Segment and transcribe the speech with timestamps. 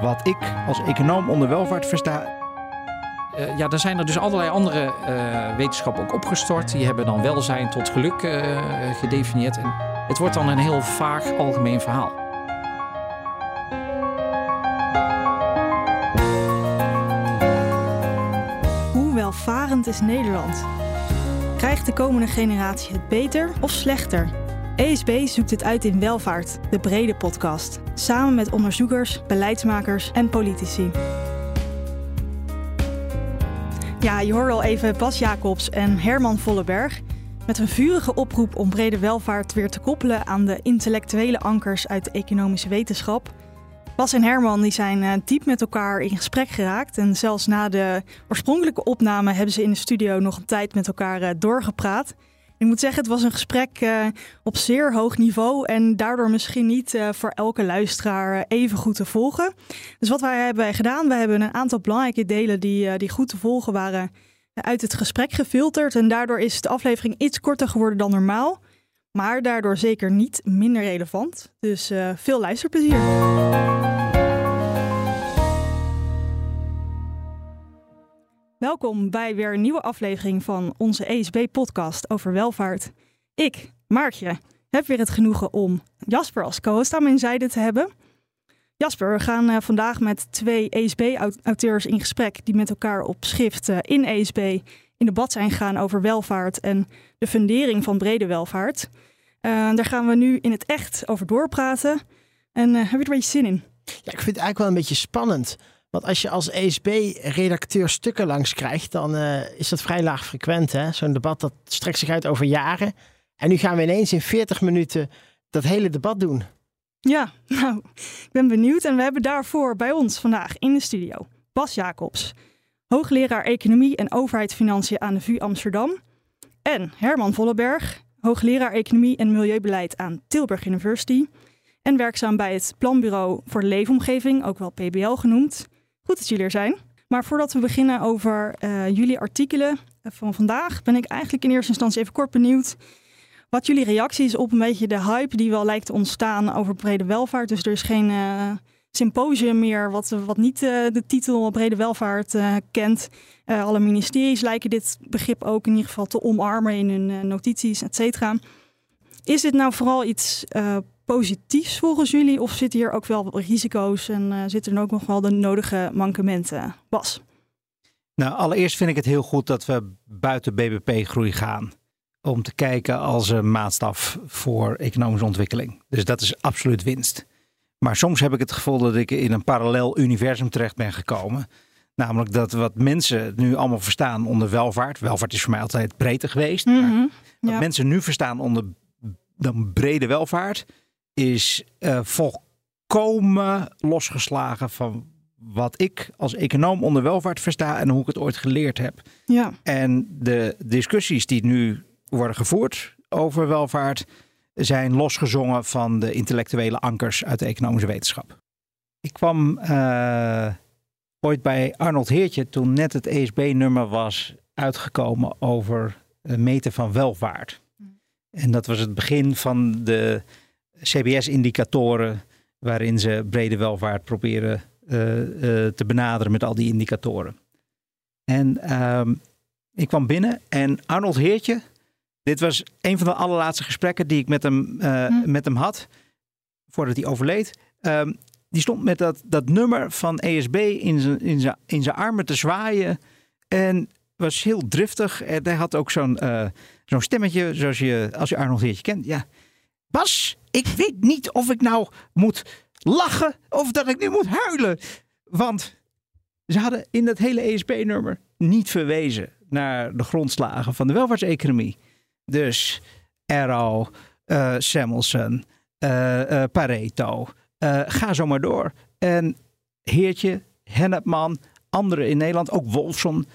[0.00, 0.36] wat ik
[0.66, 2.38] als econoom onder welvaart versta.
[3.38, 6.72] Uh, ja, er zijn er dus allerlei andere uh, wetenschappen ook opgestort.
[6.72, 8.42] Die hebben dan welzijn tot geluk uh,
[9.00, 9.56] gedefinieerd.
[9.56, 9.72] En
[10.08, 12.12] het wordt dan een heel vaag algemeen verhaal.
[18.92, 20.64] Hoe welvarend is Nederland?
[21.56, 24.39] Krijgt de komende generatie het beter of slechter?
[24.80, 27.80] ESB zoekt het uit in Welvaart, de brede podcast.
[27.94, 30.90] Samen met onderzoekers, beleidsmakers en politici.
[33.98, 37.00] Ja, je hoorde al even Bas Jacobs en Herman Volleberg.
[37.46, 42.04] Met een vurige oproep om brede welvaart weer te koppelen aan de intellectuele ankers uit
[42.04, 43.34] de economische wetenschap.
[43.96, 46.98] Bas en Herman die zijn uh, diep met elkaar in gesprek geraakt.
[46.98, 50.86] En zelfs na de oorspronkelijke opname hebben ze in de studio nog een tijd met
[50.86, 52.14] elkaar uh, doorgepraat.
[52.60, 54.06] Ik moet zeggen, het was een gesprek uh,
[54.42, 59.04] op zeer hoog niveau en daardoor misschien niet uh, voor elke luisteraar even goed te
[59.04, 59.52] volgen.
[59.98, 63.36] Dus wat wij hebben gedaan, we hebben een aantal belangrijke delen die, die goed te
[63.36, 64.10] volgen waren
[64.54, 65.94] uit het gesprek gefilterd.
[65.94, 68.62] En daardoor is de aflevering iets korter geworden dan normaal,
[69.10, 71.52] maar daardoor zeker niet minder relevant.
[71.60, 73.99] Dus veel luisterplezier.
[78.60, 82.90] Welkom bij weer een nieuwe aflevering van onze ESB-podcast over welvaart.
[83.34, 84.38] Ik, Maartje,
[84.70, 87.90] heb weer het genoegen om Jasper als co-host aan mijn zijde te hebben.
[88.76, 93.68] Jasper, we gaan uh, vandaag met twee ESB-auteurs in gesprek die met elkaar op schrift
[93.68, 94.38] uh, in ESB
[94.96, 98.88] in debat zijn gegaan over welvaart en de fundering van brede welvaart.
[98.92, 102.00] Uh, daar gaan we nu in het echt over doorpraten.
[102.52, 103.62] En heb je er een beetje zin in?
[103.84, 105.56] Ja, ik vind het eigenlijk wel een beetje spannend.
[105.90, 110.74] Want als je als ESB-redacteur stukken langs krijgt, dan uh, is dat vrij laag frequent.
[110.92, 112.92] Zo'n debat dat strekt zich uit over jaren.
[113.36, 115.10] En nu gaan we ineens in 40 minuten
[115.50, 116.42] dat hele debat doen.
[117.00, 118.84] Ja, nou, ik ben benieuwd.
[118.84, 122.32] En we hebben daarvoor bij ons vandaag in de studio Bas Jacobs,
[122.86, 125.98] hoogleraar Economie en Overheidsfinanciën aan de VU Amsterdam.
[126.62, 131.26] En Herman Volleberg, hoogleraar Economie en Milieubeleid aan Tilburg University.
[131.82, 135.66] En werkzaam bij het Planbureau voor de Leefomgeving, ook wel PBL genoemd.
[136.10, 136.76] Goed dat jullie er zijn.
[137.08, 141.68] Maar voordat we beginnen over uh, jullie artikelen van vandaag, ben ik eigenlijk in eerste
[141.68, 142.76] instantie even kort benieuwd
[143.50, 146.74] wat jullie reactie is op een beetje de hype die wel lijkt te ontstaan over
[146.74, 147.48] brede welvaart.
[147.48, 148.50] Dus er is geen uh,
[148.90, 152.34] symposium meer wat, wat niet de titel brede welvaart
[152.70, 153.08] kent.
[153.44, 157.94] alle ministeries lijken dit begrip ook in ieder geval te omarmen in hun notities, et
[157.94, 158.36] cetera.
[159.24, 160.44] Is dit nou vooral iets
[161.16, 162.40] positiefs volgens jullie?
[162.40, 165.90] Of zitten hier ook wel risico's en uh, zitten er ook nog wel de nodige
[165.92, 166.74] mankementen?
[166.88, 167.22] Bas?
[168.14, 171.72] Nou, allereerst vind ik het heel goed dat we buiten BBP-groei gaan.
[172.22, 175.82] Om te kijken als een maatstaf voor economische ontwikkeling.
[175.88, 177.26] Dus dat is absoluut winst.
[177.78, 181.46] Maar soms heb ik het gevoel dat ik in een parallel universum terecht ben gekomen.
[181.94, 184.98] Namelijk dat wat mensen nu allemaal verstaan onder welvaart.
[184.98, 186.66] Welvaart is voor mij altijd breedte geweest.
[186.66, 187.10] Mm -hmm.
[187.40, 188.64] Wat mensen nu verstaan onder
[189.36, 190.66] dan brede welvaart
[191.14, 195.06] is uh, volkomen losgeslagen van
[195.40, 199.00] wat ik als econoom onder welvaart versta en hoe ik het ooit geleerd heb.
[199.24, 199.52] Ja.
[199.62, 204.06] En de discussies die nu worden gevoerd over welvaart
[204.54, 208.38] zijn losgezongen van de intellectuele ankers uit de economische wetenschap.
[209.00, 210.54] Ik kwam uh,
[211.20, 217.60] ooit bij Arnold Heertje toen net het ESB-nummer was uitgekomen over het meten van welvaart.
[217.76, 218.00] Mm.
[218.30, 220.22] En dat was het begin van de
[220.82, 222.22] CBS-indicatoren
[222.58, 227.36] waarin ze brede welvaart proberen uh, uh, te benaderen met al die indicatoren.
[228.24, 229.20] En um,
[229.74, 231.60] ik kwam binnen en Arnold Heertje,
[232.22, 235.30] dit was een van de allerlaatste gesprekken die ik met hem, uh, hm.
[235.30, 235.88] met hem had,
[236.68, 237.58] voordat hij overleed.
[237.80, 238.16] Um,
[238.48, 242.24] die stond met dat, dat nummer van ESB in zijn, in, zijn, in zijn armen
[242.24, 242.98] te zwaaien.
[243.48, 245.22] En was heel driftig.
[245.22, 246.18] En hij had ook zo'n
[246.84, 249.04] zo'n stemmetje, zoals je, als je Arnold Heertje kent.
[249.04, 249.26] Ja,
[249.86, 254.78] Bas, ik weet niet of ik nou moet lachen of dat ik nu moet huilen.
[255.24, 255.76] Want
[256.46, 261.76] ze hadden in dat hele ESP-nummer niet verwezen naar de grondslagen van de welvaartseconomie.
[262.24, 262.82] Dus
[263.26, 263.86] Arrow,
[264.26, 265.44] uh, Samuelson,
[265.78, 267.28] uh, uh, Pareto,
[267.86, 268.72] ga zo maar door.
[268.98, 269.36] En
[269.82, 271.38] Heertje, Hennepman,
[271.70, 273.26] anderen in Nederland, ook Wolfson,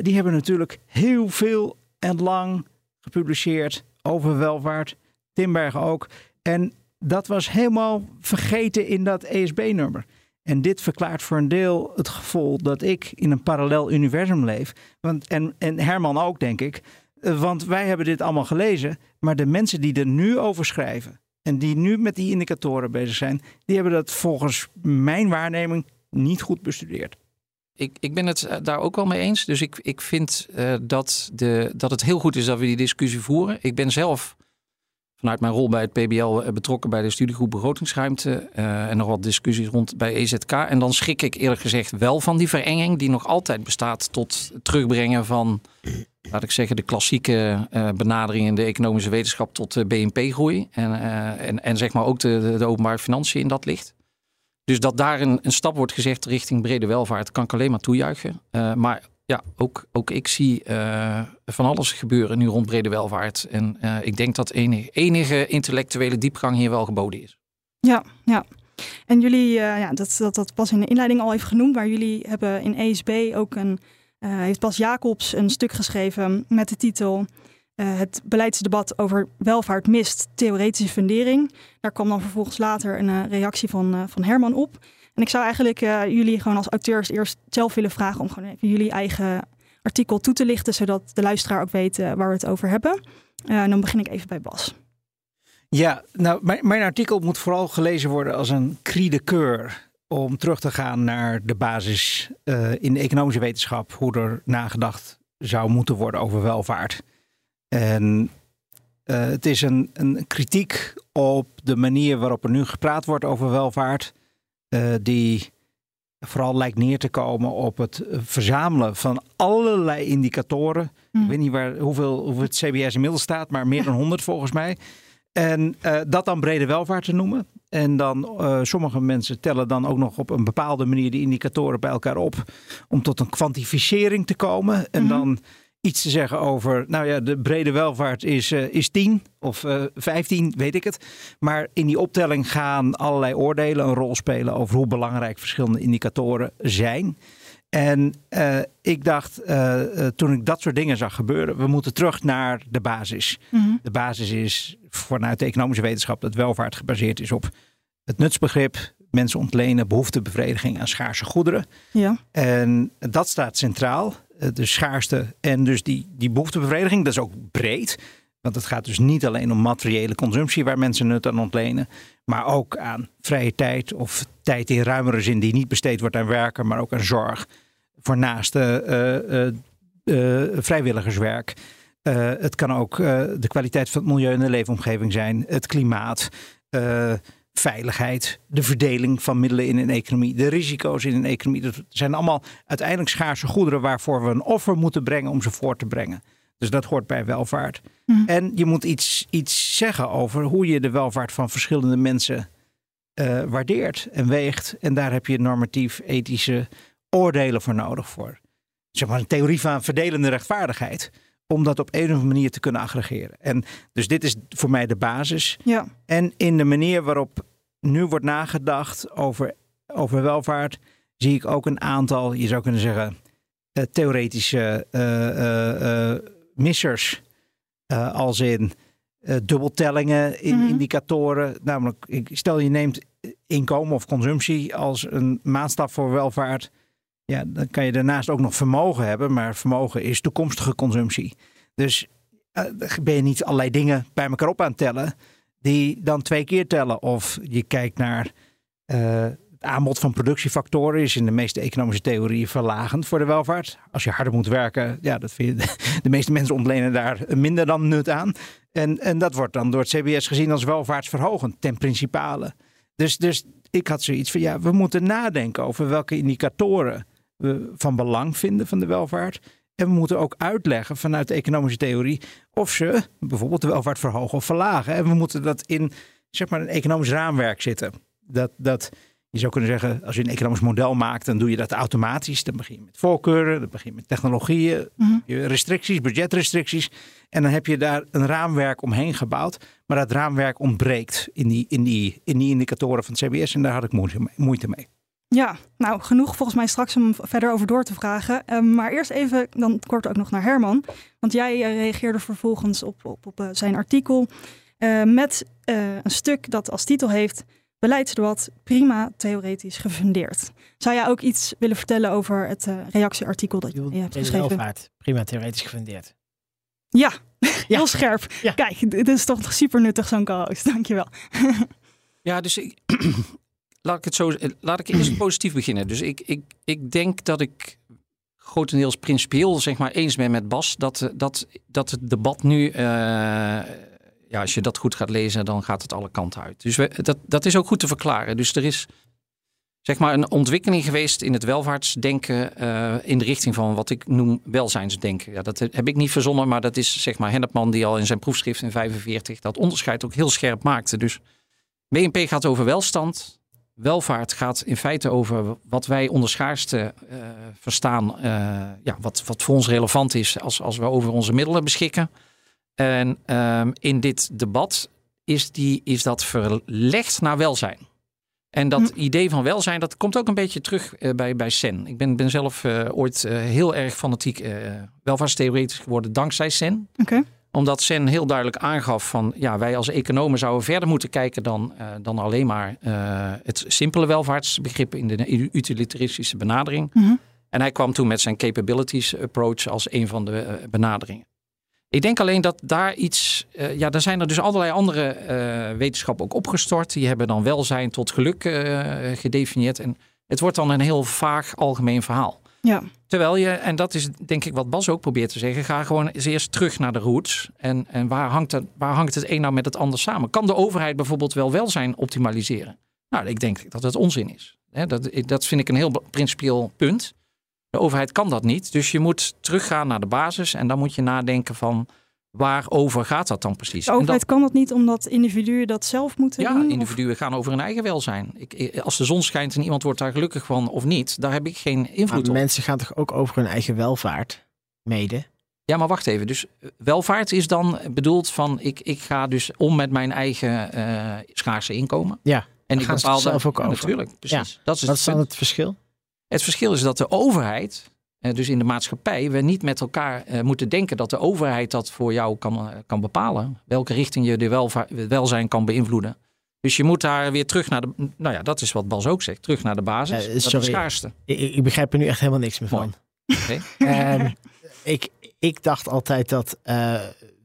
[0.00, 2.66] die hebben natuurlijk heel veel en lang
[3.00, 4.96] gepubliceerd over welvaart.
[5.32, 6.08] Timberg ook.
[6.52, 10.04] En dat was helemaal vergeten in dat ESB-nummer.
[10.42, 14.72] En dit verklaart voor een deel het gevoel dat ik in een parallel universum leef.
[15.00, 16.82] Want, en, en Herman ook, denk ik.
[17.20, 18.98] Eh, want wij hebben dit allemaal gelezen.
[19.18, 21.20] Maar de mensen die er nu over schrijven.
[21.42, 23.40] en die nu met die indicatoren bezig zijn.
[23.64, 27.16] die hebben dat volgens mijn waarneming niet goed bestudeerd.
[27.74, 29.44] Ik, ik ben het eh, daar ook wel mee eens.
[29.44, 32.76] Dus ik, ik vind uh, dat, de, dat het heel goed is dat we die
[32.76, 33.58] discussie voeren.
[33.60, 34.36] Ik ben zelf
[35.20, 39.08] vanuit mijn rol bij het PBL eh, betrokken bij de studiegroep begrotingsruimte uh, en nog
[39.08, 40.52] wat discussies rond bij EZK.
[40.52, 44.50] En dan schrik ik eerlijk gezegd wel van die verenging die nog altijd bestaat tot
[44.52, 45.60] het terugbrengen van,
[46.30, 50.68] laat ik zeggen, de klassieke uh, benadering in de economische wetenschap tot uh, BNP-groei.
[50.70, 51.00] En,
[51.38, 53.94] en, en zeg maar ook de, de, openbare financiën in dat licht.
[54.64, 57.80] Dus dat daar een, een, stap wordt gezegd richting brede welvaart, kan ik alleen maar
[57.80, 58.40] toejuichen.
[58.74, 63.46] maar ja, ook, ook ik zie uh, van alles gebeuren nu rond brede welvaart.
[63.50, 67.38] En uh, ik denk dat enige, enige intellectuele diepgang hier wel geboden is.
[67.80, 68.44] Ja, ja.
[69.06, 71.88] En jullie, uh, ja, dat, dat, dat was in de inleiding al even genoemd, maar
[71.88, 73.78] jullie hebben in ESB ook een,
[74.18, 77.26] heeft Bas Jacobs een stuk geschreven met de titel
[77.74, 81.52] Het beleidsdebat over welvaart mist theoretische fundering.
[81.80, 84.78] Daar kwam dan vervolgens later een reactie van, van Herman op.
[85.14, 88.48] En ik zou eigenlijk uh, jullie gewoon als auteurs eerst zelf willen vragen om gewoon
[88.48, 89.48] even jullie eigen
[89.82, 93.00] artikel toe te lichten, zodat de luisteraar ook weet uh, waar we het over hebben.
[93.44, 94.74] Uh, dan begin ik even bij Bas.
[95.68, 100.36] Ja, nou, mijn, mijn artikel moet vooral gelezen worden als een cri de coeur om
[100.36, 102.30] terug te gaan naar de basis
[102.78, 107.02] in de economische wetenschap, hoe er nagedacht zou moeten worden over welvaart.
[107.68, 108.30] En
[109.04, 114.12] het is een, een kritiek op de manier waarop er nu gepraat wordt over welvaart.
[114.74, 115.50] Uh, die
[116.20, 120.92] vooral lijkt neer te komen op het verzamelen van allerlei indicatoren.
[121.12, 121.22] Mm.
[121.22, 124.52] Ik weet niet waar, hoeveel, hoeveel het CBS inmiddels staat, maar meer dan 100 volgens
[124.52, 124.76] mij.
[125.32, 127.46] En uh, dat dan brede welvaart te noemen.
[127.68, 131.80] En dan uh, sommige mensen tellen dan ook nog op een bepaalde manier die indicatoren
[131.80, 132.34] bij elkaar op.
[132.88, 134.90] Om tot een kwantificering te komen.
[134.90, 135.18] En mm -hmm.
[135.18, 135.38] dan
[135.80, 139.84] iets te zeggen over, nou ja, de brede welvaart is, uh, is 10 of uh,
[139.94, 141.06] 15, weet ik het.
[141.38, 146.50] Maar in die optelling gaan allerlei oordelen een rol spelen over hoe belangrijk verschillende indicatoren
[146.58, 147.18] zijn.
[147.68, 152.22] En uh, ik dacht, uh, toen ik dat soort dingen zag gebeuren, we moeten terug
[152.22, 153.38] naar de basis.
[153.50, 153.78] Mm -hmm.
[153.82, 157.48] De basis is vanuit de economische wetenschap dat welvaart gebaseerd is op
[158.04, 161.66] het nutsbegrip, mensen ontlenen, behoeftebevrediging aan schaarse goederen.
[161.90, 162.16] Ja.
[162.30, 164.14] En dat staat centraal
[164.52, 167.04] de schaarste en dus die, die behoeftebevrediging.
[167.04, 167.98] Dat is ook breed.
[168.40, 171.88] Want het gaat dus niet alleen om materiële consumptie waar mensen nut aan ontlenen.
[172.24, 176.26] Maar ook aan vrije tijd of tijd in ruimere zin die niet besteed wordt aan
[176.26, 176.66] werken.
[176.66, 177.48] Maar ook aan zorg
[178.00, 178.84] voor naaste
[180.06, 181.54] uh, uh, vrijwilligerswerk.
[182.02, 185.44] het kan ook de kwaliteit van het milieu en de leefomgeving zijn.
[185.48, 186.28] Het klimaat
[187.52, 191.62] veiligheid, de verdeling van middelen in een economie, de risico's in een economie.
[191.62, 195.76] Dat zijn allemaal uiteindelijk schaarse goederen waarvoor we een offer moeten brengen om ze voor
[195.76, 196.22] te brengen.
[196.58, 197.80] Dus dat hoort bij welvaart.
[198.06, 198.22] Mm.
[198.26, 202.48] En je moet iets, iets zeggen over hoe je de welvaart van verschillende mensen
[203.14, 204.76] uh, waardeert en weegt.
[204.80, 206.68] En daar heb je normatief ethische
[207.10, 208.40] oordelen voor nodig voor.
[208.90, 211.10] Zeg maar een theorie van verdelende rechtvaardigheid
[211.52, 213.36] om dat op een of andere manier te kunnen aggregeren.
[213.40, 215.58] En dus dit is voor mij de basis.
[215.64, 215.86] Ja.
[216.06, 217.44] En in de manier waarop
[217.80, 219.54] nu wordt nagedacht over,
[219.86, 220.78] over welvaart,
[221.16, 223.16] zie ik ook een aantal, je zou kunnen zeggen,
[223.72, 226.18] uh, theoretische uh, uh,
[226.54, 227.22] missers.
[228.12, 228.72] als in
[229.42, 230.68] dubbeltellingen in mm -hmm.
[230.68, 231.56] indicatoren.
[231.62, 233.00] Namelijk, stel je neemt
[233.46, 236.70] inkomen of consumptie als een maatstaf voor welvaart.
[237.30, 241.34] Ja, dan kan je daarnaast ook nog vermogen hebben, maar vermogen is toekomstige consumptie.
[241.74, 242.06] Dus
[242.52, 242.64] uh,
[243.02, 245.14] ben je niet allerlei dingen bij elkaar op aan tellen,
[245.60, 247.02] die dan twee keer tellen.
[247.02, 248.30] Of je kijkt naar
[248.86, 253.78] uh, het aanbod van productiefactoren, is in de meeste economische theorieën verlagend voor de welvaart.
[253.90, 255.36] Als je harder moet werken, ja, dat
[256.02, 258.32] de meeste mensen ontlenen daar minder dan nut aan.
[258.72, 262.54] En, en dat wordt dan door het CBS gezien als welvaartsverhogend, ten principale.
[262.96, 267.06] Dus, dus ik had zoiets van, ja, we moeten nadenken over welke indicatoren
[267.40, 269.40] we van belang vinden van de welvaart.
[269.74, 272.20] En we moeten ook uitleggen vanuit de economische theorie
[272.52, 274.94] of ze bijvoorbeeld de welvaart verhogen of verlagen.
[274.94, 275.92] En we moeten dat in
[276.30, 277.92] zeg maar, een economisch raamwerk zitten.
[278.20, 278.90] Dat, dat,
[279.30, 282.44] je zou kunnen zeggen, als je een economisch model maakt, dan doe je dat automatisch.
[282.44, 285.36] Dan begin je met voorkeuren, dan begin je met technologieën, mm -hmm.
[285.36, 286.90] restricties, budgetrestricties.
[287.28, 289.66] En dan heb je daar een raamwerk omheen gebouwd.
[289.86, 293.62] Maar dat raamwerk ontbreekt in die, in die, in die indicatoren van het CBS en
[293.62, 293.92] daar had ik
[294.36, 294.88] moeite mee.
[295.34, 298.54] Ja, nou genoeg volgens mij straks om verder over door te vragen.
[298.54, 300.84] Um, maar eerst even dan kort ook nog naar Herman.
[301.18, 304.26] Want jij uh, reageerde vervolgens op, op, op uh, zijn artikel
[304.78, 307.44] uh, met een stuk dat als titel heeft
[307.78, 310.50] beleidsdebat prima theoretisch gefundeerd.
[310.78, 314.48] Zou jij ook iets willen vertellen over het reactieartikel dat je, hebt geschreven?
[314.48, 316.14] Welvaart, prima theoretisch gefundeerd.
[316.88, 317.12] Ja,
[317.68, 318.26] heel scherp.
[318.42, 318.52] Ja.
[318.52, 320.64] Kijk, dit is toch super nuttig zo'n co-host.
[320.64, 321.06] Dankjewel.
[322.22, 322.78] ja, dus ik,
[323.82, 325.88] laat ik het zo, laat ik eerst positief beginnen.
[325.88, 327.78] Dus ik, ik, ik denk dat ik
[328.36, 332.76] grotendeels principieel zeg maar eens ben met Bas dat, dat, dat het debat nu, uh,
[334.28, 336.62] ja, als je dat goed gaat lezen, dan gaat het alle kanten uit.
[336.62, 338.36] Dus we, dat, dat is ook goed te verklaren.
[338.36, 338.86] Dus er is
[339.80, 344.06] zeg maar een ontwikkeling geweest in het welvaartsdenken uh, in de richting van wat ik
[344.06, 345.32] noem welzijnsdenken.
[345.32, 348.06] Ja, dat heb ik niet verzonnen, maar dat is zeg maar Hennepman die al in
[348.06, 350.96] zijn proefschrift in 45 dat onderscheid ook heel scherp maakte.
[350.96, 351.20] Dus
[351.88, 353.39] BNP gaat over welstand,
[353.74, 357.18] welvaart gaat in feite over wat wij onder schaarste uh,
[357.58, 358.14] verstaan.
[358.16, 358.24] Uh,
[358.82, 362.10] ja, wat, wat voor ons relevant is als, als we over onze middelen beschikken.
[362.74, 364.90] En um, in dit debat
[365.24, 367.88] is, die, is dat verlegd naar welzijn.
[368.50, 369.00] En dat hm.
[369.00, 371.86] idee van welzijn, dat komt ook een beetje terug uh, bij, bij Sen.
[371.86, 374.44] Ik ben, ben zelf ooit heel erg fanatiek
[375.02, 376.88] welvaartstheoretisch geworden dankzij Sen.
[376.96, 381.42] Okay omdat Sen heel duidelijk aangaf van ja, wij als economen zouden verder moeten kijken
[381.42, 382.92] dan, uh, dan alleen maar uh,
[383.42, 386.90] het simpele welvaartsbegrip in de utilitaristische benadering.
[386.92, 387.18] Mm -hmm.
[387.48, 391.24] En hij kwam toen met zijn capabilities approach als een van de uh, benaderingen.
[391.88, 395.16] Ik denk alleen dat daar iets, ja, daar zijn er dus allerlei andere
[395.78, 396.92] wetenschappen ook opgestort.
[396.92, 398.42] Die hebben dan welzijn tot geluk
[399.14, 399.78] gedefinieerd.
[399.78, 402.40] En het wordt dan een heel vaag algemeen verhaal.
[402.60, 402.82] Ja.
[403.10, 406.08] Terwijl je, en dat is denk ik wat Bas ook probeert te zeggen, ga gewoon
[406.08, 407.50] eens eerst terug naar de roots.
[407.56, 410.30] En, en waar, hangt het, waar hangt het een nou met het ander samen?
[410.30, 412.78] Kan de overheid bijvoorbeeld wel welzijn optimaliseren?
[413.08, 414.58] Nou, ik denk dat het onzin is.
[414.86, 417.14] dat, dat vind ik een heel principieel punt.
[417.70, 418.72] De overheid kan dat niet.
[418.72, 421.86] Dus je moet teruggaan naar de basis en dan moet je nadenken van
[422.30, 423.84] waarover gaat dat dan precies?
[423.84, 426.62] De overheid kan dat niet omdat individuen dat zelf moeten ja, doen?
[426.62, 428.32] Ja, individuen gaan over hun eigen welzijn.
[428.36, 431.46] Ik, als de zon schijnt en iemand wordt daar gelukkig van of niet, daar heb
[431.46, 432.40] ik geen invloed maar op.
[432.40, 434.46] Mensen gaan toch ook over hun eigen welvaart
[434.82, 435.24] mede?
[435.64, 436.26] Ja, maar wacht even.
[436.26, 440.78] Dus eh, welvaart is dan bedoeld van ik, ik ga dus om met mijn eigen
[440.78, 442.20] uh, schaarse inkomen.
[442.22, 443.70] Ja, en ik bepaal zelf ook over.
[443.72, 444.52] Natuurlijk, precies.
[444.52, 444.60] Ja.
[444.64, 445.76] Dat is Wat is dan het verschil?
[446.28, 447.90] Het verschil is dat de overheid
[448.20, 451.90] dus in de maatschappij, we niet met elkaar uh, moeten denken dat de overheid dat
[451.90, 453.58] voor jou kan, uh, kan bepalen.
[453.64, 454.74] Welke richting je de
[455.08, 456.16] welzijn kan beïnvloeden.
[456.60, 457.92] Dus je moet daar weer terug naar de.
[458.16, 459.42] Nou ja, dat is wat Bas ook zegt.
[459.42, 460.26] Terug naar de basis.
[460.26, 461.12] dat is de schaarste.
[461.24, 462.94] Ik, ik, begrijp er nu echt helemaal niks meer van.
[463.26, 463.60] Okay.
[464.20, 464.34] um,
[464.82, 465.08] ik,
[465.38, 466.58] ik dacht altijd dat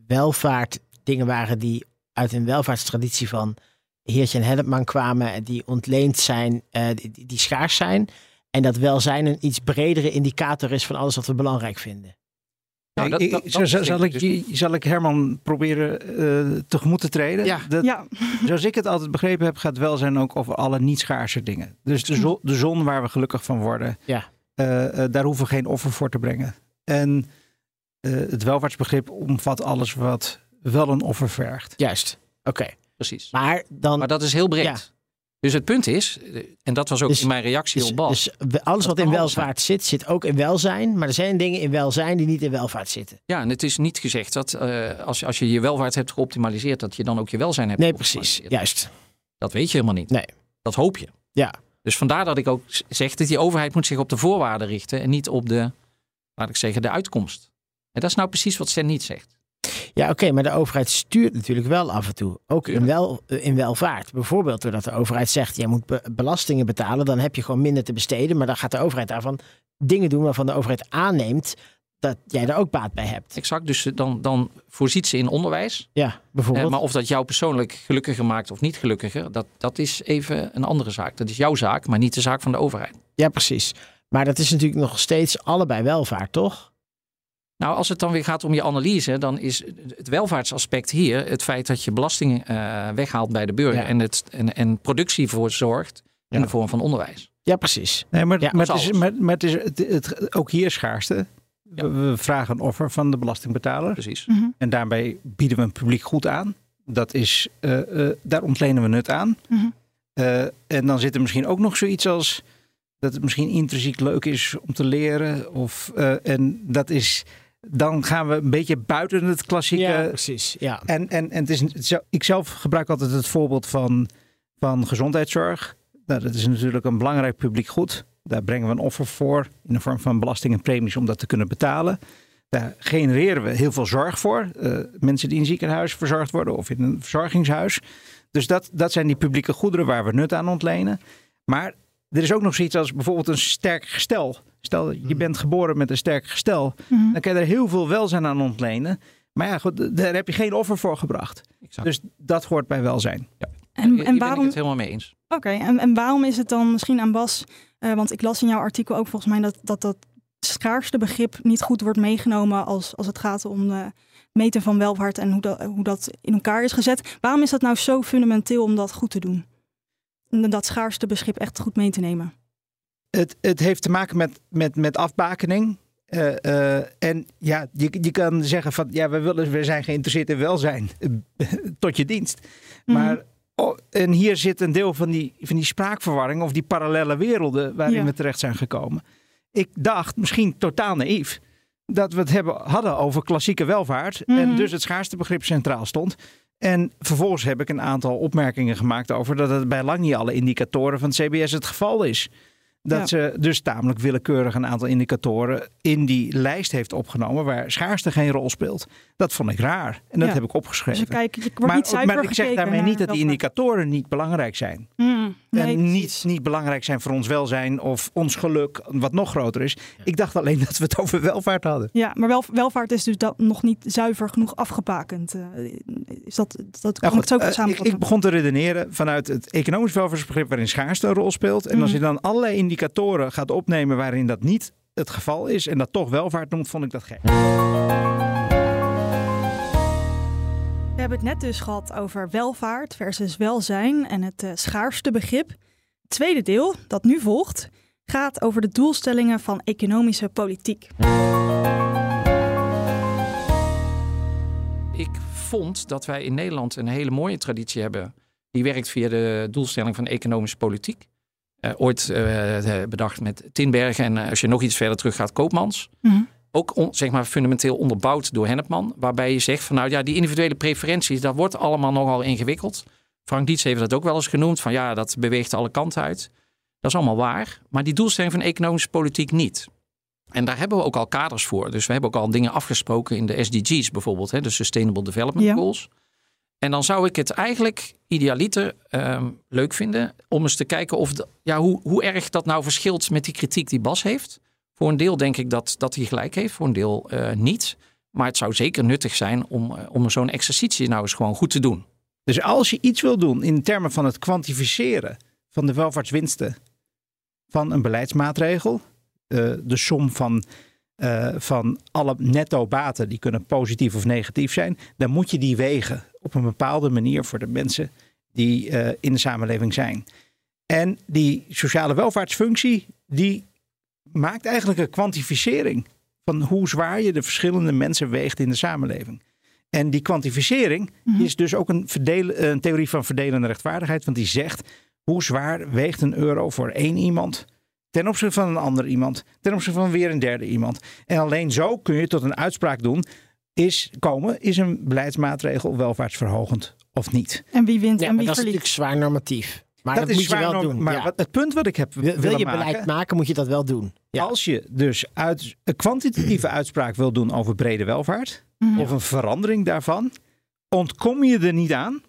[0.08, 3.56] welvaart dingen waren die uit een welvaartstraditie van
[4.04, 5.44] Heertje en Hennepman kwamen.
[5.44, 6.62] Die ontleend zijn,
[6.94, 8.10] die, die schaars zijn.
[8.56, 12.16] En dat welzijn een iets bredere indicator is van alles wat we belangrijk vinden.
[12.94, 16.20] Nou, dat, dat, dat zal, zal, ik, dus zal ik Herman proberen
[16.54, 17.46] uh, tegemoet te treden?
[17.46, 17.60] Ja.
[17.70, 18.06] Dat, ja.
[18.46, 21.78] Zoals ik het altijd begrepen heb, gaat welzijn ook over alle niet schaarse dingen.
[21.84, 24.30] Dus de, zon, de zon waar we gelukkig van worden, ja.
[24.56, 26.56] Uh, uh, daar hoeven we geen offer voor te brengen.
[26.84, 27.26] En
[28.08, 31.74] het welvaartsbegrip omvat alles wat wel een offer vergt.
[31.78, 32.50] Juist, oké.
[32.50, 32.76] Okay.
[32.96, 33.32] Precies.
[33.32, 34.64] Maar, dan, maar dat is heel breed.
[34.64, 34.78] Ja.
[35.46, 36.20] Dus het punt is,
[36.64, 38.30] en dat was ook dus, in mijn reactie dus, op Bas.
[38.38, 40.98] Dus alles wat in welvaart zit, zit ook in welzijn.
[40.98, 43.20] Maar er zijn dingen in welzijn die niet in welvaart zitten.
[43.26, 46.80] Ja, en het is niet gezegd dat uh, als, als je je welvaart hebt geoptimaliseerd,
[46.80, 48.42] dat je dan ook je welzijn hebt Nee, precies.
[48.48, 48.90] Juist.
[49.38, 50.10] Dat weet je helemaal niet.
[50.10, 50.26] Nee.
[50.62, 51.08] Dat hoop je.
[51.32, 51.54] Ja.
[51.82, 55.02] Dus vandaar dat ik ook zeg dat die overheid moet zich op de voorwaarden richten
[55.02, 55.72] en niet op de,
[56.36, 57.52] laat ik zeggen, de uitkomst.
[57.92, 59.35] En dat is nou precies wat Sen niet zegt.
[59.96, 62.40] Ja, oké, okay, maar de overheid stuurt natuurlijk wel af en toe.
[62.48, 64.12] Ook in, wel, in welvaart.
[64.12, 67.84] Bijvoorbeeld doordat de overheid zegt: jij moet be belastingen betalen, dan heb je gewoon minder
[67.84, 68.38] te besteden.
[68.38, 69.40] Maar dan gaat de overheid daarvan
[69.78, 71.56] dingen doen waarvan de overheid aanneemt
[72.00, 73.38] dat jij er ook baat bij hebt.
[73.38, 75.90] Exact, dus dan, dan voorziet ze in onderwijs.
[75.94, 76.66] Ja, bijvoorbeeld.
[76.66, 80.50] Eh, maar of dat jou persoonlijk gelukkiger maakt of niet gelukkiger, dat, dat is even
[80.54, 81.18] een andere zaak.
[81.18, 82.98] Dat is jouw zaak, maar niet de zaak van de overheid.
[83.14, 83.74] Ja, precies.
[84.10, 86.74] Maar dat is natuurlijk nog steeds allebei welvaart, toch?
[87.58, 89.64] Nou, als het dan weer gaat om je analyse, dan is
[89.96, 93.88] het welvaartsaspect hier het feit dat je belastingen uh, weghaalt bij de burger Ja.
[93.88, 96.44] en, het, en, en productie voor zorgt in Ja.
[96.44, 97.32] de vorm van onderwijs.
[97.42, 98.06] Ja, precies.
[98.10, 100.72] Nee, maar, Ja, maar, dat het is maar, maar het is het, het- ook hier
[100.72, 101.26] schaarste.
[101.62, 103.94] We, we vragen een offer van de belastingbetaler.
[103.94, 104.26] Precies.
[104.26, 104.44] Mhm.
[104.58, 106.56] En daarbij bieden we een publiek goed aan.
[106.86, 109.38] Dat is, eh, eh, daar ontlenen we nut aan.
[109.50, 109.66] Mhm.
[110.14, 112.44] Eh, en dan zit er misschien ook nog zoiets als
[113.00, 115.54] dat het misschien intrinsiek leuk is om te leren.
[115.54, 117.24] Of, eh, en dat is,
[117.68, 119.84] dan gaan we een beetje buiten het klassieke.
[119.84, 120.56] Ja, precies.
[120.60, 120.82] Ja.
[120.86, 124.10] En, en, en het is, ik zelf gebruik altijd het voorbeeld van,
[124.60, 125.76] van gezondheidszorg.
[126.06, 128.06] Nou, dat is natuurlijk een belangrijk publiek goed.
[128.24, 131.20] Daar brengen we een offer voor in de vorm van belasting en premies om dat
[131.20, 132.00] te kunnen betalen.
[132.50, 134.50] Daar genereren we heel veel zorg voor.
[134.62, 137.80] Uh, mensen die in een ziekenhuis verzorgd worden of in een verzorgingshuis.
[138.32, 141.00] Dus dat, dat zijn die publieke goederen waar we nut aan ontlenen.
[141.46, 141.74] Maar
[142.16, 144.38] er is ook nog zoiets als bijvoorbeeld een sterk gestel.
[144.62, 145.18] Stel, je hmm.
[145.18, 146.74] bent geboren met een sterk gestel.
[146.88, 147.12] Mhm.
[147.12, 149.00] Dan kan je er heel veel welzijn aan ontlenen.
[149.34, 151.42] Maar ja, goed, daar heb je geen offer voor gebracht.
[151.62, 151.88] Exact.
[151.88, 153.28] Dus dat hoort bij welzijn.
[153.38, 153.48] Ja.
[153.74, 154.20] En, en waarom...
[154.20, 155.16] ben ik het helemaal mee eens.
[155.28, 157.44] Oké, en, en waarom is het dan misschien aan Bas...
[157.80, 159.98] Uh, want ik las in jouw artikel ook volgens mij dat dat, dat
[160.40, 163.92] schaarste begrip niet goed wordt meegenomen als, als het gaat om de
[164.32, 167.18] meten van welvaart en hoe dat, hoe dat in elkaar is gezet.
[167.22, 169.46] Waarom is dat nou zo fundamenteel om dat goed te doen?
[170.30, 172.34] Dat schaarste begrip echt goed mee te nemen?
[173.10, 175.78] Het, het heeft te maken met, met, met afbakening.
[176.10, 180.30] Uh, uh, en ja, je, je kan zeggen van ja, we, willen, we zijn geïnteresseerd
[180.30, 180.90] in welzijn.
[181.80, 182.48] tot je dienst.
[182.86, 182.98] Mhm.
[182.98, 183.24] Maar
[183.56, 187.76] oh, en hier zit een deel van die, van die spraakverwarring of die parallele werelden
[187.76, 189.04] waarin we terecht zijn gekomen.
[189.52, 191.40] Ik dacht, misschien totaal naïef,
[191.86, 194.22] dat we het hebben, hadden over klassieke welvaart.
[194.22, 194.56] En mhm.
[194.56, 196.16] dus het schaarste begrip centraal stond.
[196.66, 200.34] En vervolgens heb ik een aantal opmerkingen gemaakt over dat het bij lang niet alle
[200.34, 202.30] indicatoren van het CBS het geval is.
[202.88, 208.12] Dat ze dus tamelijk willekeurig een aantal indicatoren in die lijst heeft opgenomen waar schaarste
[208.12, 208.88] geen rol speelt.
[209.16, 211.06] Dat vond ik raar en dat heb ik opgeschreven.
[211.06, 214.88] Dus kijk, maar, niet maar ik zeg daarmee niet dat die indicatoren niet belangrijk zijn.
[214.96, 219.62] Mm, en niet, niet belangrijk zijn voor ons welzijn of ons geluk, wat nog groter
[219.62, 219.78] is.
[220.04, 221.90] Ik dacht alleen dat we het over welvaart hadden.
[221.92, 225.36] Ja, maar wel, welvaart is dus dat nog niet zuiver genoeg afgebakend.
[225.36, 225.74] Uh,
[226.24, 229.94] is dat, dat kan het zo uh, ik, ik, begon te redeneren vanuit het economisch
[229.94, 231.66] welvaartsbegrip waarin schaarste een rol speelt.
[231.66, 232.00] En als mhm.
[232.00, 235.92] je dan allerlei indicatoren indicatoren gaat opnemen waarin dat niet het geval is en dat
[235.92, 237.20] toch welvaart noemt, vond ik dat gek.
[240.96, 245.50] We hebben het net dus gehad over welvaart versus welzijn en het uh, schaarste begrip.
[246.02, 247.70] Het tweede deel, dat nu volgt,
[248.06, 250.88] gaat over de doelstellingen van economische politiek.
[254.94, 258.16] Ik vond dat wij in Nederland een hele mooie traditie hebben.
[258.52, 261.08] Die werkt via de doelstelling van economische politiek.
[261.66, 265.90] Eh, ooit uh, bedacht met Tinbergen en als je nog iets verder terug gaat, Koopmans.
[266.02, 266.22] Mhm.
[266.52, 268.94] Ook zeg maar fundamenteel onderbouwd door Hennepman.
[268.98, 272.84] Waarbij je zegt van nou ja, die individuele preferenties, dat wordt allemaal nogal ingewikkeld.
[273.24, 274.60] Frank Dietz heeft dat ook wel eens genoemd.
[274.60, 276.32] Van ja, dat beweegt alle kanten uit.
[276.80, 277.62] Dat is allemaal waar.
[277.70, 279.68] Maar die doelstelling van economische politiek niet.
[280.32, 281.72] En daar hebben we ook al kaders voor.
[281.72, 284.32] Dus we hebben ook al dingen afgesproken in de SDG's bijvoorbeeld.
[284.32, 285.90] Hè, de Sustainable Development Goals.
[286.60, 291.12] En dan zou ik het eigenlijk idealiter uh, leuk vinden om eens te kijken of
[291.44, 294.40] ja, hoe, hoe erg dat nou verschilt met die kritiek die Bas heeft.
[294.74, 297.78] Voor een deel denk ik dat, dat hij gelijk heeft, voor een deel uh, niet.
[298.12, 301.50] Maar het zou zeker nuttig zijn om, uh, om zo'n exercitie nou eens gewoon goed
[301.50, 301.86] te doen.
[302.24, 305.18] Dus als je iets wil doen in termen van het kwantificeren
[305.50, 306.56] van de welvaartswinsten
[307.48, 308.82] van een beleidsmaatregel,
[309.28, 310.44] uh, de som van
[311.38, 316.04] van alle netto baten, die kunnen positief of negatief zijn, dan moet je die wegen
[316.26, 317.92] op een bepaalde manier voor de mensen
[318.32, 320.06] die uh, in de samenleving zijn.
[320.66, 323.44] En die sociale welvaartsfunctie, die
[324.04, 325.88] maakt eigenlijk een kwantificering
[326.24, 329.22] van hoe zwaar je de verschillende mensen weegt in de samenleving.
[329.70, 331.26] En die kwantificering mm -hmm.
[331.26, 331.88] is dus ook een,
[332.36, 334.70] een theorie van verdelende rechtvaardigheid, want die zegt
[335.04, 337.46] hoe zwaar weegt een euro voor één iemand
[337.96, 340.80] ten opzichte van een ander iemand, ten opzichte van weer een derde iemand.
[341.06, 343.04] En alleen zo kun je tot een uitspraak doen,
[343.56, 347.44] is komen, is een beleidsmaatregel welvaartsverhogend of niet.
[347.52, 348.36] En wie wint ja, en wie dat verliest.
[348.36, 349.66] Dat is natuurlijk zwaar normatief.
[349.84, 350.84] Maar dat, moet je wel doen.
[350.84, 353.48] Maar wat, het punt wat ik heb wil, wil je beleid maken, moet je dat
[353.48, 353.94] wel doen.
[354.10, 354.24] Ja.
[354.24, 358.80] Als je dus uit, een kwantitatieve uitspraak wil doen over brede welvaart, mhm.
[358.80, 360.12] of een verandering daarvan,
[360.70, 362.02] ontkom je er niet aan,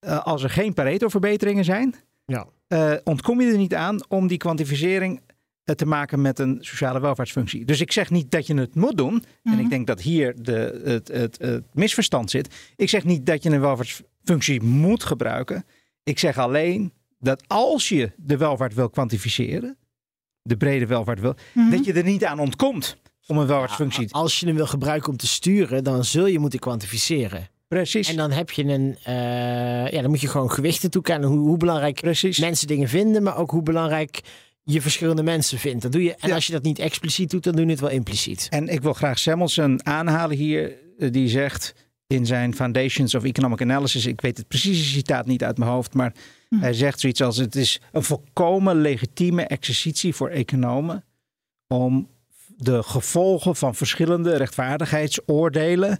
[0.00, 1.94] uh, als er geen Pareto-verbeteringen zijn,
[2.26, 2.46] ja.
[2.68, 5.20] Uh, ontkom je er niet aan om die kwantificering
[5.64, 7.64] te maken met een sociale welvaartsfunctie.
[7.64, 9.24] Dus ik zeg niet dat je het moet doen.
[9.42, 9.68] En ik mhm.
[9.68, 12.54] denk dat hier de, het, het, het, misverstand zit.
[12.76, 15.64] Ik zeg niet dat je een welvaartsfunctie moet gebruiken.
[16.02, 19.76] Ik zeg alleen dat als je de welvaart wil kwantificeren,
[20.42, 21.70] de brede welvaart wil, mhm.
[21.70, 22.96] dat je er niet aan ontkomt
[23.26, 24.02] om een welvaartsfunctie.
[24.02, 27.48] Ja, als je hem wil gebruiken om te sturen, dan zul je moeten kwantificeren.
[27.68, 28.08] Precies.
[28.08, 31.28] En dan heb je een, uh, ja, dan moet je gewoon gewichten toekennen.
[31.28, 32.38] Hoe, hoe belangrijk Precies.
[32.38, 34.20] mensen dingen vinden, maar ook hoe belangrijk
[34.64, 35.82] je verschillende mensen vindt.
[35.82, 36.14] Dat doe je.
[36.14, 38.46] En als je dat niet expliciet doet, dan doe je het wel impliciet.
[38.50, 41.74] En ik wil graag Samuelson aanhalen hier, eh, die zegt
[42.06, 45.94] in zijn Foundations of Economic Analysis, ik weet het precieze citaat niet uit mijn hoofd,
[45.94, 46.14] maar
[46.48, 46.58] hm.
[46.58, 51.04] hij zegt zoiets als: het is een volkomen legitieme exercitie voor economen
[51.66, 52.08] om
[52.56, 55.98] de gevolgen van verschillende rechtvaardigheidsoordelen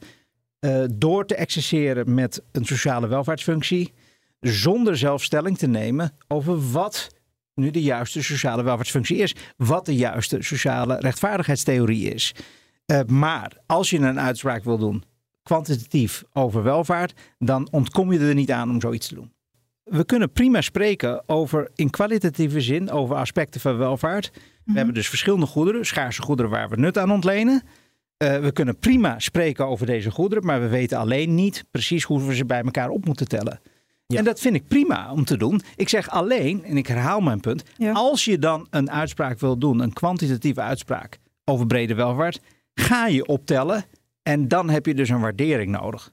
[0.61, 3.93] uh, door te exerceren met een sociale welvaartsfunctie,
[4.41, 7.14] zonder zelfstelling te nemen over wat
[7.55, 9.35] nu de juiste sociale welvaartsfunctie is.
[9.57, 12.35] Wat de juiste sociale rechtvaardigheidstheorie is.
[12.87, 15.05] Uh, maar als je een uitspraak wil doen,
[15.43, 19.33] kwantitatief over welvaart, dan ontkom je er niet aan om zoiets te doen.
[19.85, 24.31] We kunnen prima spreken over in kwalitatieve zin over aspecten van welvaart.
[24.33, 24.77] We Mhm.
[24.77, 27.63] hebben dus verschillende goederen, schaarse goederen waar we nut aan ontlenen.
[28.19, 32.27] Uh, we kunnen prima spreken over deze goederen, maar we weten alleen niet precies hoe
[32.27, 33.61] we ze bij elkaar op moeten tellen.
[34.15, 34.19] Ja.
[34.19, 35.61] En dat vind ik prima om te doen.
[35.77, 37.93] Ik zeg alleen, en ik herhaal mijn punt, Ja.
[37.93, 42.41] als je dan een uitspraak wil doen, een kwantitatieve uitspraak over brede welvaart,
[42.75, 43.85] ga je optellen
[44.23, 46.13] en dan heb je dus een waardering nodig.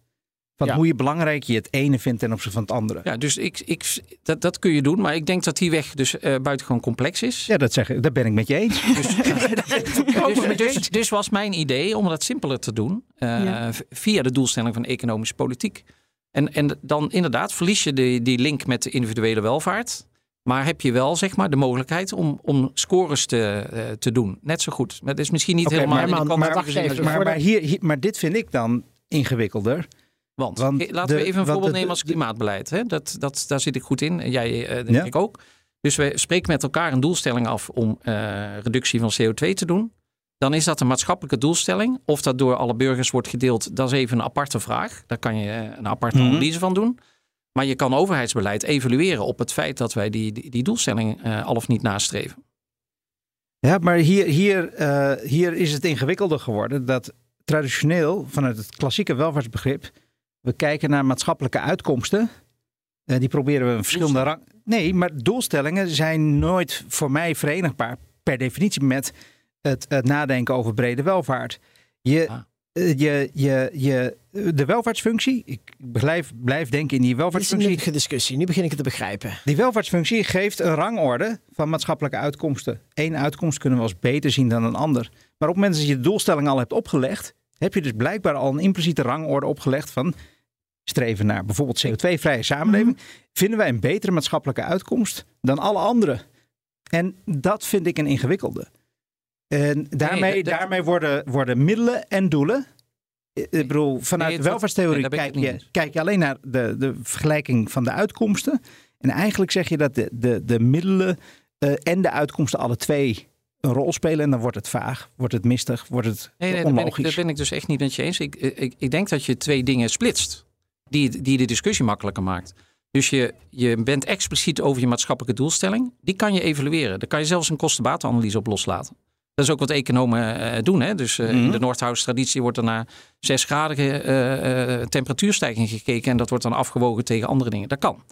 [0.55, 0.75] Van Ja.
[0.75, 3.01] hoe je belangrijk je het ene vindt ten opzichte van het andere.
[3.03, 5.01] Ja, dus ik, ik, dat, dat kun je doen.
[5.01, 7.45] Maar ik denk dat die weg dus eh buitengewoon complex is.
[7.45, 8.03] Ja, dat zeg ik.
[8.03, 8.81] Dat ben ik met je eens.
[8.95, 9.15] Dus,
[10.57, 13.03] dus, dus, dus was mijn idee om dat simpeler te doen.
[13.17, 13.71] eh, Ja.
[13.89, 15.83] Via de doelstelling van economische politiek.
[16.31, 20.05] En, en dan inderdaad verlies je die, die link met de individuele welvaart.
[20.43, 24.37] Maar heb je wel zeg maar, de mogelijkheid om, om scores te, eh, te doen.
[24.41, 24.99] Net zo goed.
[25.03, 27.61] Maar dat is misschien niet helemaal maar in de maar wacht even, maar, maar, hier,
[27.61, 29.87] hier- maar dit vind ik dan ingewikkelder.
[30.35, 32.69] Want, Want eh, laten de- we even een voorbeeld de- nemen als klimaatbeleid.
[32.69, 32.83] Hè?
[32.83, 34.19] Dat, dat, daar zit ik goed in.
[34.19, 35.03] En jij eh, denk Ja.
[35.03, 35.39] ik ook.
[35.81, 38.13] Dus we spreken met elkaar een doelstelling af om eh,
[38.63, 39.91] reductie van CO2 te doen.
[40.41, 41.99] Dan is dat een maatschappelijke doelstelling.
[42.05, 45.03] Of dat door alle burgers wordt gedeeld, dat is even een aparte vraag.
[45.07, 46.27] Daar kan je eh, een aparte Mhm.
[46.27, 46.99] analyse van doen.
[47.51, 51.45] Maar je kan overheidsbeleid evalueren op het feit dat wij die, die, die doelstelling eh,
[51.45, 52.43] al of niet nastreven.
[53.59, 57.13] Ja, maar hier, hier, eh, hier is het ingewikkelder geworden dat
[57.45, 59.91] traditioneel vanuit het klassieke welvaartsbegrip
[60.39, 62.29] we kijken naar maatschappelijke uitkomsten.
[63.05, 64.47] Eh, die proberen we een verschillende rang.
[64.63, 69.13] Nee, maar doelstellingen zijn nooit voor mij verenigbaar per definitie met
[69.61, 71.59] het, het nadenken over brede welvaart.
[72.01, 72.39] Je, Ah.
[72.71, 74.17] eh, je, je, je,
[74.53, 77.69] de welvaartsfunctie, ik blijf, blijf denken in die Dit is een welvaartsfunctie.
[77.69, 78.37] nuttige discussie.
[78.37, 79.37] Nu begin ik het te begrijpen.
[79.45, 82.81] Die welvaartsfunctie geeft een rangorde van maatschappelijke uitkomsten.
[82.93, 85.09] Eén uitkomst kunnen we als beter zien dan een ander.
[85.11, 88.33] Maar op het moment dat je de doelstelling al hebt opgelegd, heb je dus blijkbaar
[88.33, 90.13] al een impliciete rangorde opgelegd van
[90.83, 92.97] streven naar bijvoorbeeld CO2-vrije samenleving.
[93.33, 96.21] Vinden wij een betere maatschappelijke uitkomst dan alle anderen?
[96.89, 98.67] En dat vind ik een ingewikkelde.
[99.59, 102.65] En daarmee, dat- daarmee worden, worden middelen en doelen.
[103.33, 106.75] Ik bedoel, vanuit Nee, dat- welvaartstheorie nee, daar kijk, je, kijk je alleen naar de,
[106.77, 108.61] de vergelijking van de uitkomsten.
[108.99, 111.19] En eigenlijk zeg je dat de, de, de middelen
[111.57, 113.27] eh, en de uitkomsten alle twee
[113.59, 114.19] een rol spelen.
[114.19, 116.97] En dan wordt het vaag, wordt het mistig, wordt het Nee, nee dat, ben ik,
[116.97, 117.15] onlogisch.
[117.15, 118.19] ben ik dus echt niet met je eens.
[118.19, 120.45] Ik, ik, ik denk dat je twee dingen splitst
[120.89, 122.53] die, die de discussie makkelijker maakt.
[122.91, 125.93] Dus je, je bent expliciet over je maatschappelijke doelstelling.
[126.01, 126.99] Die kan je evalueren.
[126.99, 128.95] Daar kan je zelfs een kostenbatenanalyse op loslaten.
[129.41, 130.81] Dat is ook wat economen eh, doen.
[130.81, 130.95] Hè?
[130.95, 131.51] Dus eh, in Mhm.
[131.51, 132.87] de Noordhouse-traditie wordt er naar
[133.19, 136.11] zesgradige eh, eh, temperatuurstijging gekeken.
[136.11, 137.69] En dat wordt dan afgewogen tegen andere dingen.
[137.69, 138.03] Dat kan.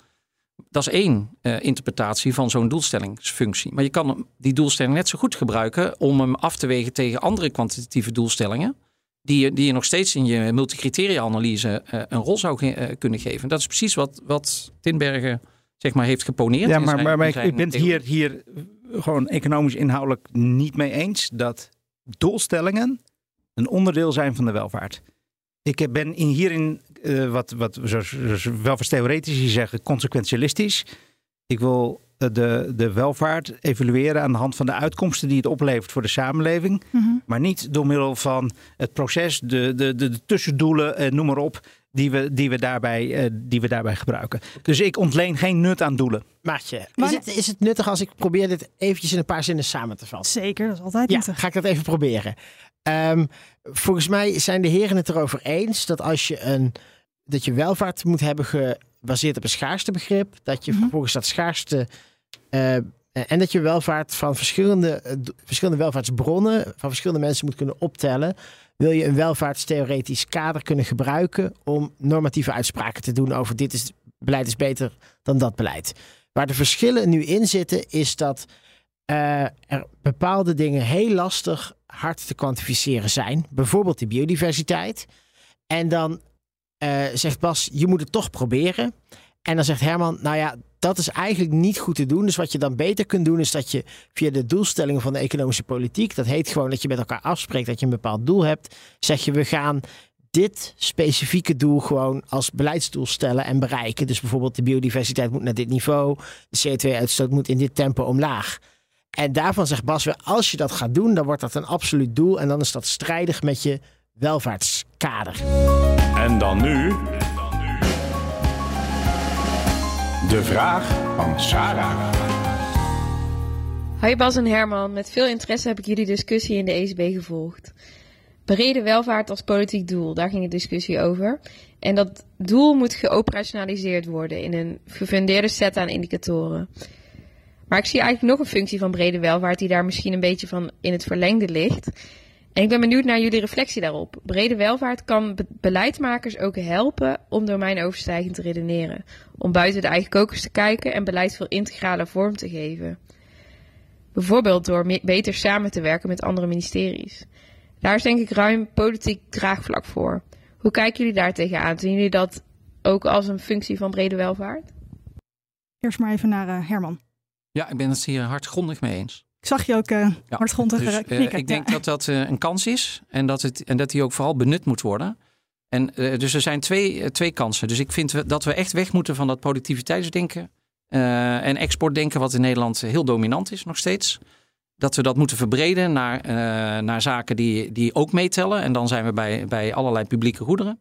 [0.70, 3.74] Dat is één interpretatie van zo'n doelstellingsfunctie.
[3.74, 7.20] Maar je kan die doelstelling net zo goed gebruiken om hem af te wegen tegen
[7.20, 8.76] andere kwantitatieve doelstellingen.
[9.22, 13.50] Die je, die je nog steeds in je multicriteria-analyse een rol zou ge- kunnen geven.
[13.50, 15.42] Dat is precies wat, wat Tinbergen
[15.80, 16.70] zeg maar, heeft geponeerd.
[16.70, 18.44] Ja, maar, zijn- maar, maar in ik, ben het hier, hier
[18.92, 21.70] gewoon economisch inhoudelijk niet mee eens dat
[22.04, 23.02] doelstellingen
[23.54, 25.02] een onderdeel zijn van de welvaart.
[25.62, 30.86] Ik ben in hierin, eh, wat, wat zoals, zoals welvaartstheoretici zeggen, consequentialistisch.
[31.46, 35.46] Ik wil eh, de, de welvaart evalueren aan de hand van de uitkomsten die het
[35.46, 36.84] oplevert voor de samenleving.
[36.92, 37.06] Mhm.
[37.26, 41.38] Maar niet door middel van het proces, de, de, de, de tussendoelen, eh, noem maar
[41.38, 41.68] op,
[42.00, 44.40] die we, die, we daarbij, eh, die we daarbij gebruiken.
[44.62, 46.24] Dus ik ontleen geen nut aan doelen.
[46.42, 49.44] Maartje, Maar- is het, is het nuttig als ik probeer dit eventjes in een paar
[49.44, 50.32] zinnen samen te vatten?
[50.32, 51.40] Zeker, dat is altijd Ja, nuttig.
[51.40, 52.34] ga ik dat even proberen.
[52.84, 53.26] Ehm,
[53.64, 56.72] volgens mij zijn de heren het erover eens dat als je een
[57.26, 60.82] dat je welvaart moet hebben gebaseerd op een schaarstebegrip, dat je Mhm.
[60.82, 61.88] vervolgens dat schaarste
[62.50, 62.76] eh,
[63.12, 68.36] en dat je welvaart van verschillende, eh, verschillende welvaartsbronnen van verschillende mensen moet kunnen optellen.
[68.84, 73.92] Wil je een welvaartstheoretisch kader kunnen gebruiken om normatieve uitspraken te doen over dit is,
[74.18, 75.94] beleid is beter dan dat beleid.
[76.32, 78.46] Waar de verschillen nu in zitten is dat
[79.06, 83.46] eh, er bepaalde dingen heel lastig hard te kwantificeren zijn.
[83.50, 85.06] Bijvoorbeeld de biodiversiteit.
[85.68, 86.22] En dan
[86.78, 88.94] eh, zegt Bas, je moet het toch proberen.
[89.42, 92.26] En dan zegt Herman, nou ja, dat is eigenlijk niet goed te doen.
[92.26, 95.20] Dus wat je dan beter kunt doen, is dat je via de doelstellingen van de
[95.20, 98.44] economische politiek, dat heet gewoon dat je met elkaar afspreekt dat je een bepaald doel
[98.44, 99.80] hebt, zeg je we gaan
[100.32, 104.08] dit specifieke doel gewoon als beleidsdoel stellen en bereiken.
[104.08, 106.18] Dus bijvoorbeeld de biodiversiteit moet naar dit niveau,
[106.50, 108.58] de CO2-uitstoot moet in dit tempo omlaag.
[109.10, 112.16] En daarvan zegt Bas weer, als je dat gaat doen, dan wordt dat een absoluut
[112.16, 113.80] doel en dan is dat strijdig met je
[114.14, 115.42] welvaartskader.
[116.16, 116.94] En dan nu.
[120.30, 122.14] De vraag van Sarah.
[124.00, 127.74] Hoi Bas en Herman, met veel interesse heb ik jullie discussie in de ECB gevolgd.
[128.46, 131.40] Brede welvaart als politiek doel, daar ging de discussie over.
[131.80, 136.70] En dat doel moet geoperationaliseerd worden in een gefundeerde set aan indicatoren.
[137.68, 140.48] Maar ik zie eigenlijk nog een functie van brede welvaart die daar misschien een beetje
[140.48, 141.90] van in het verlengde ligt.
[142.60, 144.22] En ik ben benieuwd naar jullie reflectie daarop.
[144.24, 149.06] Brede welvaart kan be beleidsmakers ook helpen om domeinoverstijgend te redeneren.
[149.38, 153.00] Om buiten de eigen kokers te kijken en beleid veel integrale vorm te geven.
[154.14, 157.26] Bijvoorbeeld door beter samen te werken met andere ministeries.
[157.80, 160.24] Daar is denk ik ruim politiek draagvlak voor.
[160.58, 161.80] Hoe kijken jullie daar tegenaan?
[161.80, 162.44] Zien jullie dat
[162.82, 164.72] ook als een functie van brede welvaart?
[165.80, 167.00] Eerst maar even naar uh, Herman.
[167.52, 169.29] Ja, ik ben het hier hardgrondig mee eens.
[169.40, 171.40] Ik zag je ook uh, ja, hardgrondig dus, knikken.
[171.40, 174.36] ik denk dat dat een kans is en dat, het, en dat die ook vooral
[174.36, 175.18] benut moet worden.
[175.70, 177.68] En dus er zijn twee, twee kansen.
[177.68, 180.52] Dus ik vind dat we echt weg moeten van dat productiviteitsdenken
[180.90, 184.20] en exportdenken, wat in Nederland heel dominant is nog steeds.
[184.80, 186.32] Dat we dat moeten verbreden naar, uh,
[186.84, 188.62] naar zaken die, die ook meetellen.
[188.62, 190.80] En dan zijn we bij, bij allerlei publieke goederen.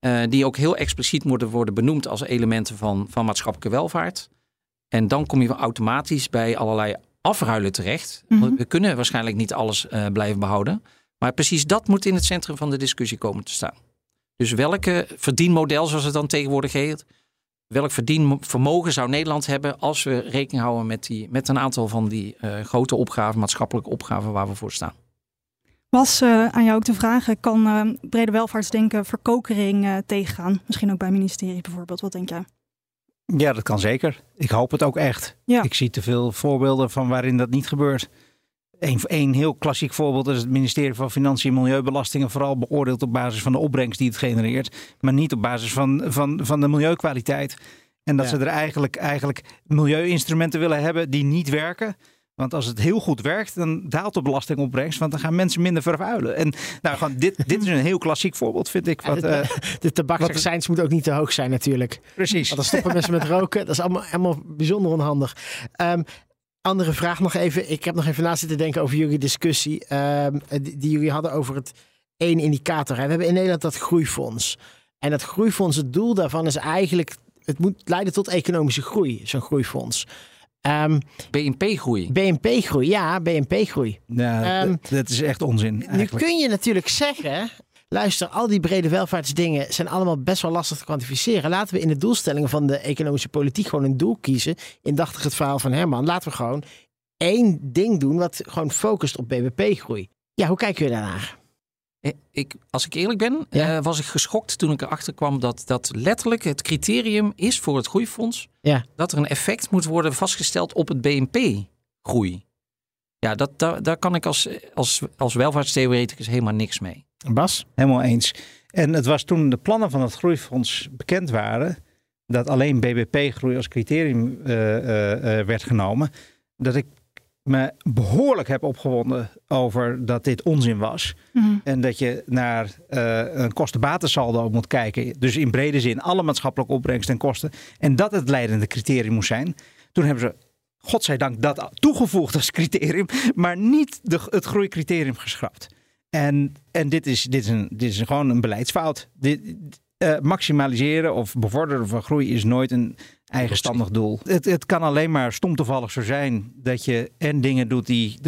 [0.00, 4.28] Uh, die ook heel expliciet moeten worden benoemd als elementen van, van maatschappelijke welvaart.
[4.88, 6.94] En dan kom je automatisch bij allerlei
[7.26, 8.24] afruilen terecht.
[8.28, 8.56] Mm -hmm.
[8.56, 10.82] We kunnen waarschijnlijk niet alles blijven behouden.
[11.18, 13.74] Maar precies dat moet in het centrum van de discussie komen te staan.
[14.36, 17.04] Dus welke verdienmodel, zoals het dan tegenwoordig heet,
[17.66, 22.08] welk verdienvermogen zou Nederland hebben als we rekening houden met, die, met een aantal van
[22.08, 24.92] die uh, grote opgaven, maatschappelijke opgaven waar we voor staan?
[25.88, 30.60] Was uh, aan jou ook de vraag, kan brede welvaartsdenken verkokering tegengaan?
[30.66, 32.44] Misschien ook bij ministerie bijvoorbeeld, wat denk jij?
[33.26, 34.22] Ja, dat kan zeker.
[34.34, 35.36] Ik hoop het ook echt.
[35.44, 35.62] Ja.
[35.62, 38.08] Ik zie te veel voorbeelden van waarin dat niet gebeurt.
[38.78, 43.12] Een, een heel klassiek voorbeeld is het ministerie van Financiën en Milieubelastingen vooral beoordeeld op
[43.12, 46.68] basis van de opbrengst die het genereert, maar niet op basis van, van, van de
[46.68, 47.56] milieukwaliteit.
[48.04, 48.36] En dat ja.
[48.36, 51.96] ze er eigenlijk, eigenlijk milieuinstrumenten willen hebben die niet werken.
[52.36, 54.98] Want als het heel goed werkt, dan daalt de belastingopbrengst.
[54.98, 56.36] Want dan gaan mensen minder vervuilen.
[56.36, 59.02] En nou, gewoon dit, dit is een heel klassiek voorbeeld, vind ik.
[59.02, 59.46] Wat, ja, de,
[59.80, 62.00] de tabaksaccijns moet ook niet te hoog zijn natuurlijk.
[62.14, 62.48] Precies.
[62.48, 63.60] Want dan stoppen mensen met roken.
[63.60, 65.36] Dat is allemaal, allemaal bijzonder onhandig.
[65.80, 66.04] Um,
[66.60, 67.70] andere vraag nog even.
[67.70, 69.86] Ik heb nog even na zitten denken over jullie discussie.
[70.48, 71.72] Die, die, jullie hadden over het
[72.16, 72.96] één indicator.
[72.96, 74.58] We hebben in Nederland dat groeifonds.
[74.98, 77.14] En dat groeifonds, het doel daarvan is eigenlijk...
[77.44, 80.06] Het moet leiden tot economische groei, zo'n groeifonds.
[80.66, 80.98] Um,
[81.30, 82.12] BNP-groei.
[82.12, 83.98] BNP-groei, ja, BNP-groei.
[84.06, 85.74] Ja, um, dat, dat, is echt onzin.
[85.74, 86.12] Eigenlijk.
[86.12, 87.50] Nu kun je natuurlijk zeggen,
[87.88, 91.50] luister, al die brede welvaartsdingen zijn allemaal best wel lastig te kwantificeren.
[91.50, 94.54] Laten we in de doelstellingen van de economische politiek gewoon een doel kiezen.
[94.82, 96.06] Indachtig het verhaal van Herman.
[96.06, 96.62] Laten we gewoon
[97.16, 100.08] één ding doen wat gewoon focust op BBP-groei.
[100.34, 101.38] Ja, hoe kijken jullie daarnaar?
[102.06, 103.76] Eh, ik, als ik eerlijk ben, ja?
[103.76, 107.76] uh, was ik geschokt toen ik erachter kwam dat dat letterlijk het criterium is voor
[107.76, 108.48] het groeifonds.
[108.60, 108.84] Ja.
[108.96, 112.44] Dat er een effect moet worden vastgesteld op het BNP-groei.
[113.18, 117.04] Ja, dat, daar, daar kan ik als, als, als welvaartstheoreticus helemaal niks mee.
[117.32, 117.66] Bas?
[117.74, 118.34] Helemaal eens.
[118.70, 121.76] En het was toen de plannen van het groeifonds bekend waren,
[122.26, 126.10] dat alleen BBP-groei als criterium uh, uh, werd genomen,
[126.56, 126.86] dat ik
[127.46, 131.14] me behoorlijk heb opgewonden over dat dit onzin was.
[131.32, 131.60] Mm.
[131.64, 135.14] En dat je naar een kostenbatensaldo moet kijken.
[135.18, 137.50] Dus in brede zin alle maatschappelijke opbrengst en kosten.
[137.78, 139.54] En dat het leidende criterium moest zijn.
[139.92, 140.34] Toen hebben ze
[140.78, 145.66] godzijdank dat toegevoegd als criterium, maar niet de, het groeicriterium geschrapt.
[146.10, 149.08] En, en dit, is, dit, is een, dit is gewoon een beleidsfout.
[149.14, 149.40] Dit,
[149.98, 152.96] uh, maximaliseren of bevorderen van groei is nooit een
[153.26, 154.18] eigenstandig doel.
[154.22, 158.18] Het, het kan alleen maar stom toevallig zo zijn dat je en dingen doet die,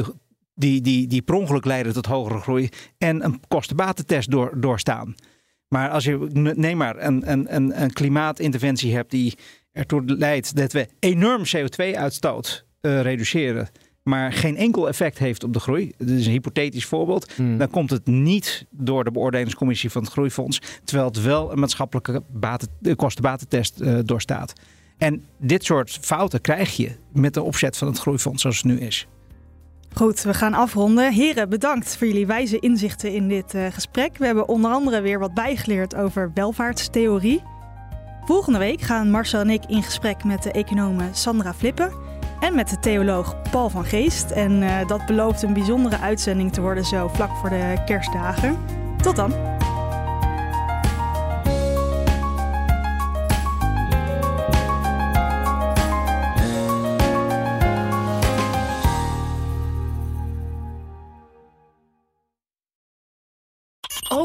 [0.55, 5.15] die, die, die per ongeluk leiden tot hogere groei en een kostenbatentest door, doorstaan.
[5.69, 9.35] Maar als je, neem maar, een, een, een, een klimaatinterventie hebt die
[9.73, 13.69] ertoe leidt dat we enorm CO2-uitstoot uh, reduceren
[14.09, 15.93] maar geen enkel effect heeft op de groei.
[15.99, 17.33] Dit is een hypothetisch voorbeeld.
[17.33, 17.59] Hmm.
[17.59, 22.23] Dan komt het niet door de beoordelingscommissie van het Groeifonds, terwijl het wel een maatschappelijke
[22.33, 24.53] baten, kostenbatentest uh, doorstaat.
[24.99, 28.81] En dit soort fouten krijg je met de opzet van het Groeifonds zoals het nu
[28.81, 29.07] is.
[29.95, 31.13] Goed, we gaan afronden.
[31.13, 34.19] Heren, bedankt voor jullie wijze inzichten in dit uh, gesprek.
[34.19, 37.43] We hebben onder andere weer wat bijgeleerd over welvaartstheorie.
[38.25, 41.93] Volgende week gaan Marcel en ik in gesprek met de econome Sandra Flippen
[42.41, 44.31] en met de theoloog Paul van Geest.
[44.31, 48.59] En uh, dat belooft een bijzondere uitzending te worden zo vlak voor de kerstdagen.
[49.03, 49.58] Tot dan!